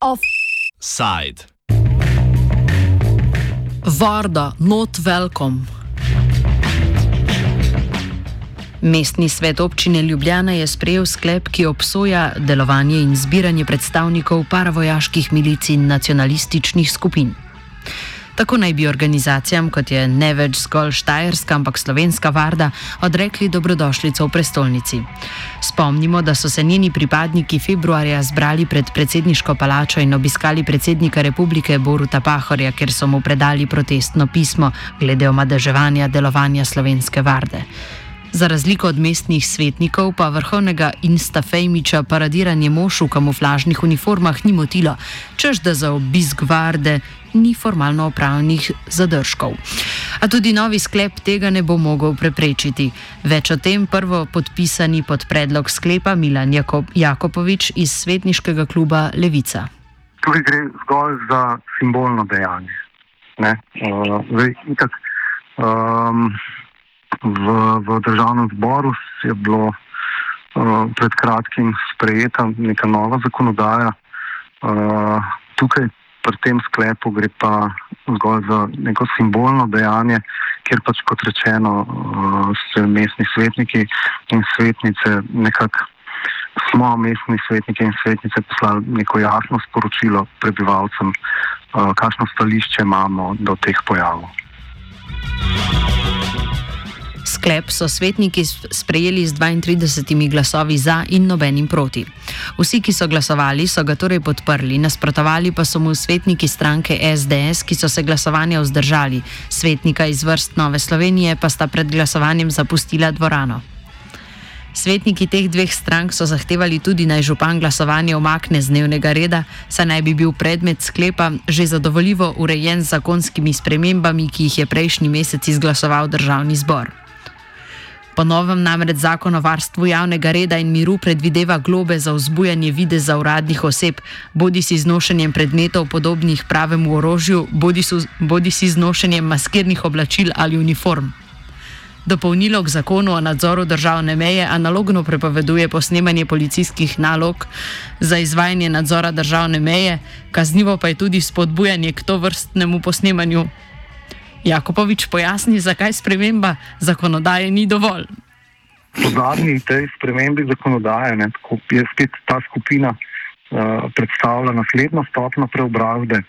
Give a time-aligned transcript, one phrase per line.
[0.00, 1.46] Offside.
[3.84, 5.60] Varda, not welcome.
[8.80, 15.68] Mestni svet občine Ljubljana je sprejel sklep, ki obsoja delovanje in zbiranje predstavnikov paravojaških milic
[15.68, 17.34] in nacionalističnih skupin.
[18.42, 22.72] Tako naj bi organizacijam, kot je ne več zgolj Štajerska, ampak Slovenska varda,
[23.06, 24.98] odrekli dobrodošlico v prestolnici.
[25.62, 31.78] Spomnimo, da so se njeni pripadniki februarja zbrali pred predsedniško palačo in obiskali predsednika republike
[31.78, 37.62] Boruta Pahorja, ker so mu predali protestno pismo glede omadeževanja delovanja Slovenske varde.
[38.32, 44.96] Za razliko od mestnih svetnikov, pa vrhovnega Instafejmiča paradiranje mož v kamuflažnih uniformah ni motilo,
[45.36, 47.00] čež da za obisk varde
[47.34, 49.52] ni formalno opravljenih zadržkov.
[50.20, 52.90] A tudi novi sklep tega ne bo mogel preprečiti.
[53.24, 59.68] Več o tem prvo podpisani pod predlog sklepa Milan Jakob Jakopovič iz svetniškega kluba Levica.
[60.24, 62.72] Tukaj gre zgolj za simbolno dejanje.
[63.42, 64.92] Uh, zdaj, itak,
[65.58, 66.32] um,
[67.20, 67.46] v,
[67.84, 73.92] v državnem zboru je bilo uh, pred kratkim sprejeta neka nova zakonodaja.
[74.62, 75.18] Uh,
[75.58, 75.90] tukaj
[76.22, 77.74] pri tem sklepu gre pa
[78.06, 80.22] zgolj za neko simbolno dejanje,
[80.66, 83.86] ker pač kot rečeno uh, se mestni svetniki
[84.32, 85.88] in svetnice nekako.
[86.68, 91.08] Smo mestni svetniki in svetnice poslali neko jasno sporočilo prebivalcem,
[91.72, 94.28] kakšno stališče imamo do teh pojavov.
[97.42, 102.06] Sklep so svetniki sprejeli z 32 glasovi za in nobenim proti.
[102.54, 107.66] Vsi, ki so glasovali, so ga torej podprli, nasprotovali pa so mu svetniki stranke SDS,
[107.66, 109.18] ki so se glasovanja vzdržali,
[109.50, 113.58] svetnika iz vrst Nove Slovenije pa sta pred glasovanjem zapustila dvorano.
[114.70, 119.90] Svetniki teh dveh strank so zahtevali tudi naj župan glasovanje omakne z dnevnega reda, saj
[119.90, 125.08] naj bi bil predmet sklepa že zadovoljivo urejen z zakonskimi spremembami, ki jih je prejšnji
[125.10, 127.01] mesec izglasoval državni zbor.
[128.14, 133.16] Po novem namreč zakon o varstvu javnega reda in miru predvideva globe za vzbujanje videza
[133.18, 134.02] uradnih oseb,
[134.34, 139.84] bodi si z nošenjem predmetov podobnih pravemu orožju, bodi, su, bodi si z nošenjem maskirnih
[139.84, 141.08] oblačil ali uniform.
[142.06, 147.46] Dopolnilo k zakonu o nadzoru državne meje analogno prepoveduje posnemanje policijskih nalog
[148.00, 149.98] za izvajanje nadzora državne meje,
[150.30, 153.48] kaznivo pa je tudi spodbujanje k to vrstnemu posnemanju
[154.44, 158.06] Jakopovič pojasni, zakaj sprememba zakonodaje ni dovolj.
[158.92, 161.30] Po zadnji tej spremembi zakonodaje ne,
[161.70, 166.20] je spet ta skupina uh, predstavila naslednjo stopno preobrazbe.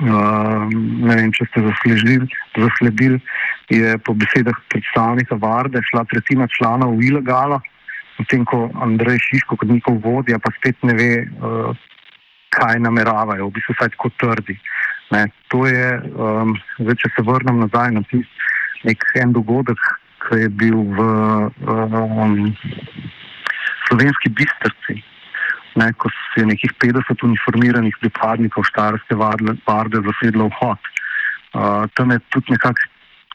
[0.00, 0.66] Uh,
[1.06, 2.26] ne vem, če ste zasledili,
[2.56, 3.20] zasledili,
[3.70, 7.60] je po besedah predstavnika Varde šla tretjina članov v ilegalo,
[8.16, 11.70] potem ko Andrej Šiško kot njihov vodja pa spet ne ve, uh,
[12.50, 14.58] kaj nameravajo, v bistvu vsaj tako trdi.
[15.10, 19.80] Ne, to je, um, zdaj, če se vrnem nazaj na tisti en dogodek,
[20.22, 21.06] ki je bil v
[21.66, 22.36] um,
[23.88, 25.00] slovenski bistrci,
[25.80, 30.90] ne, ko se je nekih 50 uniformiranih pripadnikov štarske varde zasedlo vhod.
[31.50, 32.86] Uh, tam je tudi nekako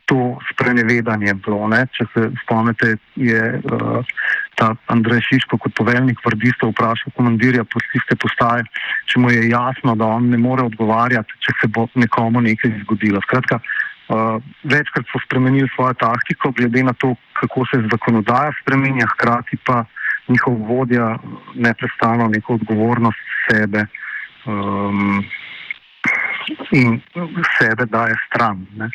[0.06, 1.68] to sprenevedanje bilo.
[1.68, 1.84] Ne?
[1.98, 4.16] Če se spomnite, je uh,
[4.56, 8.66] ta Andrej Šiško kot poveljnik vrdistov vprašal komandirja policijske postaje,
[9.12, 13.22] če mu je jasno, da on ne more odgovarjati, če se bo nekomu nekaj zgodilo.
[13.28, 19.60] Skratka, uh, večkrat so spremenili svojo taktiko, glede na to, kako se zakonodaja spremenja, hkrati
[19.66, 19.84] pa
[20.28, 21.16] njihov vodja
[21.54, 23.86] neprestano neko odgovornost sebe.
[24.46, 25.26] Um,
[26.72, 27.02] In
[27.58, 28.68] sebe daje stran.
[28.78, 28.90] Ne.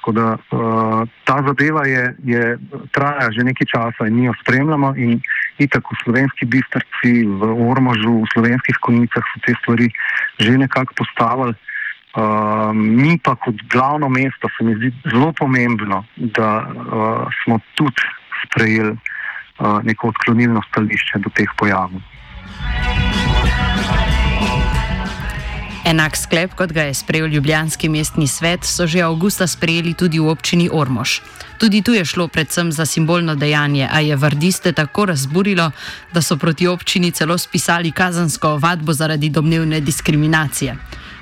[0.00, 2.58] Tako da uh, ta zadeva je, je,
[2.90, 4.94] traja že nekaj časa in mi jo spremljamo.
[4.96, 5.20] In
[5.68, 9.92] tako v slovenski bistrci, v Ormožu, v slovenskih konicah so te stvari
[10.40, 11.52] že nekako postavili.
[12.16, 18.02] Uh, mi pa kot glavno mesto se mi zdi zelo pomembno, da uh, smo tudi
[18.46, 22.00] sprejeli uh, neko odklonilno stališče do teh pojavov.
[25.80, 30.28] Enak sklep, kot ga je sprejel Ljubljanski mestni svet, so že avgusta sprejeli tudi v
[30.28, 31.20] občini Ormož.
[31.56, 35.70] Tudi tu je šlo predvsem za simbolno dejanje, a je vardiste tako razburilo,
[36.12, 40.76] da so proti občini celo spisali kazansko ovadbo zaradi domnevne diskriminacije.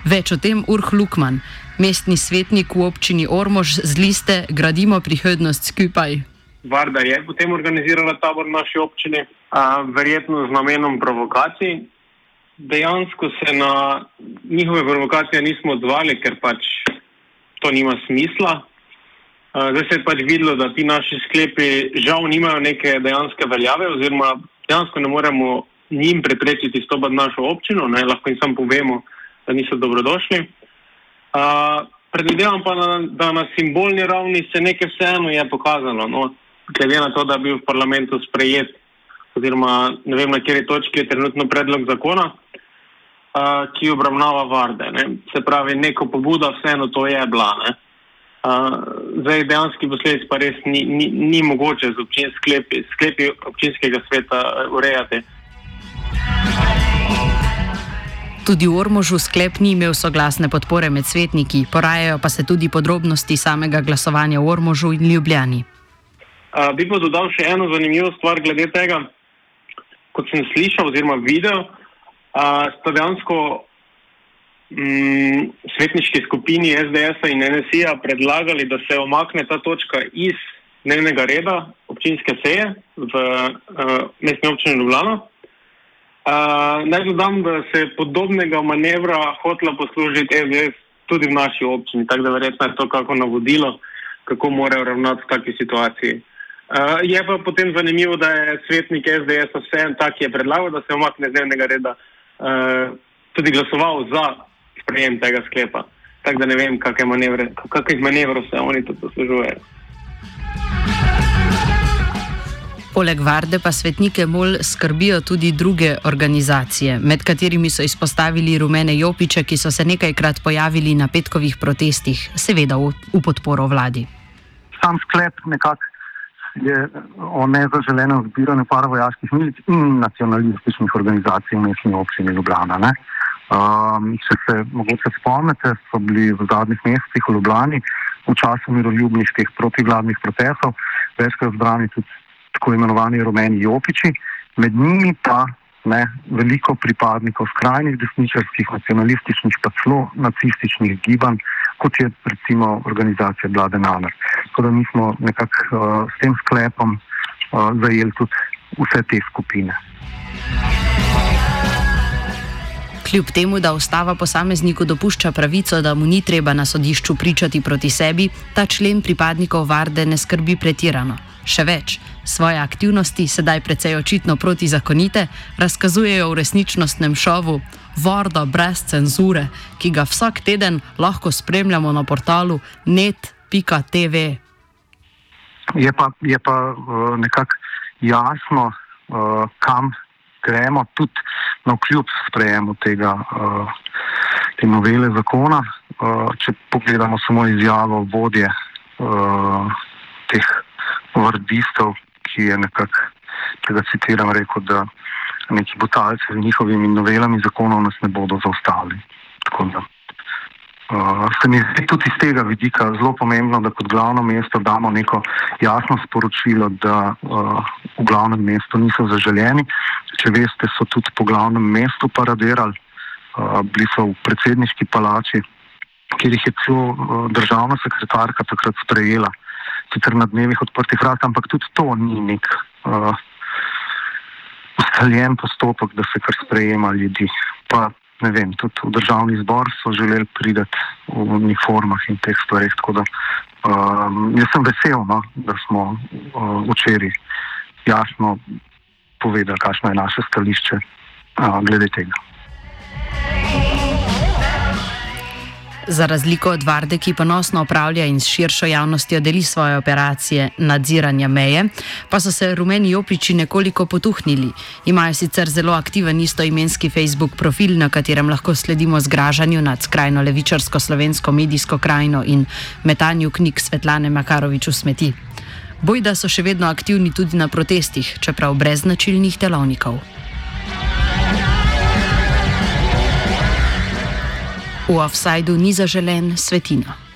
[0.05, 1.39] Več o tem Urh Lukman,
[1.79, 6.19] mestni svetnik v občini Ormož z liste Gradimo prihodnost skupaj.
[6.67, 9.23] Varda je potem organizirala tabor v naši občini,
[9.55, 11.98] a, verjetno z namenom provokacij
[12.59, 14.05] dejansko se na
[14.51, 16.65] njihove provokacije nismo odzvali, ker pač
[17.61, 18.63] to nima smisla.
[19.55, 24.35] Zdaj se je pač videlo, da ti naši sklepi žal nimajo neke dejanske veljave, oziroma
[24.69, 29.03] dejansko ne moremo njim preprečiti stopiti našo občino, ne, lahko jim samo povemo,
[29.47, 30.39] da niso dobrodošli.
[30.39, 36.09] Uh, predvidevam pa, na, da na simbolni ravni se nekaj vseeno je pokazalo.
[36.09, 36.35] No,
[36.79, 38.69] glede na to, da je bil v parlamentu sprejet,
[39.35, 42.33] oziroma ne vem, na kateri točki je trenutno predlog zakona,
[43.35, 44.91] uh, ki obravnava varde.
[44.93, 45.05] Ne.
[45.33, 47.53] Se pravi, neko pobuda vseeno to je bila.
[47.65, 47.75] Ne.
[48.39, 48.79] Uh,
[49.21, 54.43] zdaj, dejansko posledic pa res ni, ni, ni mogoče z občin, sklepi, sklepi občinskega sveta
[54.71, 55.23] urejati.
[58.49, 63.37] Tudi v Ormožu sklep ni imel soglasne podpore med svetniki, porajajo pa se tudi podrobnosti
[63.37, 65.65] samega glasovanja v Ormožu in Ljubljani.
[66.55, 69.03] Uh, bi pa dodal še eno zanimivo stvar glede tega.
[70.17, 71.67] Kot sem slišal oziroma videl,
[72.35, 73.39] uh, sta dejansko
[74.71, 80.37] um, svetniški skupini SDS in NSI-ja predlagali, da se omakne ta točka iz
[80.85, 81.57] dnevnega reda
[81.89, 85.21] občinske seje v uh, mestni občini Ljubljana.
[86.29, 90.77] Uh, naj dodam, da se je podobnega manevra hotela poslužiti SDS
[91.09, 93.79] tudi v naši občini, tako da verjetno je to kako navodilo,
[94.25, 96.21] kako morajo ravnati v takšni situaciji.
[96.69, 100.83] Uh, je pa potem zanimivo, da je svetnik SDS vse en tak, je predlagal, da
[100.85, 102.18] se omakne z dnevnega reda, uh,
[103.33, 104.25] tudi glasoval za
[104.83, 105.85] sprejem tega sklepa.
[106.23, 109.61] Tako da ne vem, kakšnih manevrov se oni tudi poslužujejo.
[112.99, 119.45] Poleg Varde pa svetnike MOL skrbijo tudi druge organizacije, med katerimi so izpostavili rumene jopiče,
[119.45, 124.07] ki so se nekajkrat pojavili na petkovih protestih, seveda v, v podporo vladi.
[124.81, 125.85] Sam sklep nekako
[126.55, 132.93] je o nezaželenem zbiranju paravojaških milic in nacionalističnih organizacij v mestni občini Ljubljana.
[133.49, 137.81] Um, če se mogoče spomnite, so bili v zadnjih mesecih v Ljubljani
[138.29, 140.75] v času miroljubnih teh protivladnih protestov
[141.19, 142.07] večkrat zbrani tudi
[142.53, 144.13] tako imenovani rumeni jopiči,
[144.57, 145.47] med njimi pa
[145.85, 151.39] ne, veliko pripadnikov skrajnih desničarskih, nacionalističnih, pa celo nacističnih gibanj,
[151.79, 154.13] kot je recimo organizacija Blade Namer.
[154.59, 158.31] Tako da mi smo nekako uh, s tem sklepom uh, zajeli tudi
[158.79, 159.75] vse te skupine.
[163.11, 167.91] Kljub temu, da ustava posamezniku dopušča pravico, da mu ni treba na sodišču pričati proti
[167.91, 171.17] sebi, ta člen pripadnikov varde ne skrbi pretirano.
[171.45, 175.27] Še več, svoje aktivnosti, sedaj precej očitno protizakonite,
[175.57, 177.61] razkazujejo v resničnostnem šovu
[177.97, 179.47] Vorda brez cenzure,
[179.79, 184.48] ki ga vsak teden lahko spremljamo na portalu net.tv.
[185.75, 187.57] Je pa, je pa uh, nekako
[188.01, 188.73] jasno,
[189.09, 189.93] uh, kam
[190.43, 191.13] gremo, tudi
[191.65, 193.69] na kljub sprejemu tega, uh,
[194.57, 195.61] te novele zakona.
[195.99, 199.73] Uh, če pogledamo samo izjavo vodje uh,
[200.31, 200.47] teh
[201.15, 201.97] vrdistov,
[202.31, 203.09] ki je nekako,
[203.67, 204.85] če ga citiram, rekel, da
[205.51, 209.01] neki butalci z njihovimi novelami zakonov nas ne bodo zaustavili.
[209.73, 209.83] Da,
[210.93, 214.91] uh, se mi zdi tudi iz tega vidika zelo pomembno, da kot glavno mesto damo
[214.91, 215.23] neko
[215.61, 217.65] jasno sporočilo, da uh,
[217.99, 219.67] v glavnem mestu niso zaželjeni.
[220.19, 222.75] Če veste, so tudi po glavnem mestu paradirali,
[223.37, 225.43] uh, bili so v predsedniški palači,
[226.19, 229.31] kjer jih je celo uh, državna sekretarka takrat sprejela
[229.93, 232.45] sicer na dnevih odprtih vrat, ampak tudi to ni nek
[232.85, 233.15] uh,
[234.79, 237.29] ustaljen postopek, da se kar sprejema ljudi.
[237.69, 237.89] Pa
[238.23, 240.65] ne vem, tudi v državni zbor so želeli priti
[241.09, 242.75] v uniformah in teh stvarih.
[242.81, 244.07] Tako da uh,
[244.39, 247.13] jaz sem vesel, no, da smo uh, včeraj
[247.87, 248.39] jasno
[249.23, 252.28] povedali, kakšno je naše stališče uh, glede tega.
[255.91, 261.29] Za razliko od Varde, ki ponosno upravlja in s širšo javnostjo deli svoje operacije nadziranja
[261.29, 261.65] meje,
[262.11, 264.51] pa so se rumeni opiči nekoliko potuhnili.
[264.85, 270.81] Imajo sicer zelo aktiven istoimenski Facebook profil, na katerem lahko sledimo zgražanju nad skrajno levičarsko
[270.81, 272.45] slovensko medijsko krajino in
[272.85, 275.13] metanju knjig Svetlane Makarovič v smeti.
[275.83, 280.18] Bojda so še vedno aktivni tudi na protestih, čeprav brez značilnih telovnikov.
[284.89, 287.08] V offsajdu ni zaželen svetina.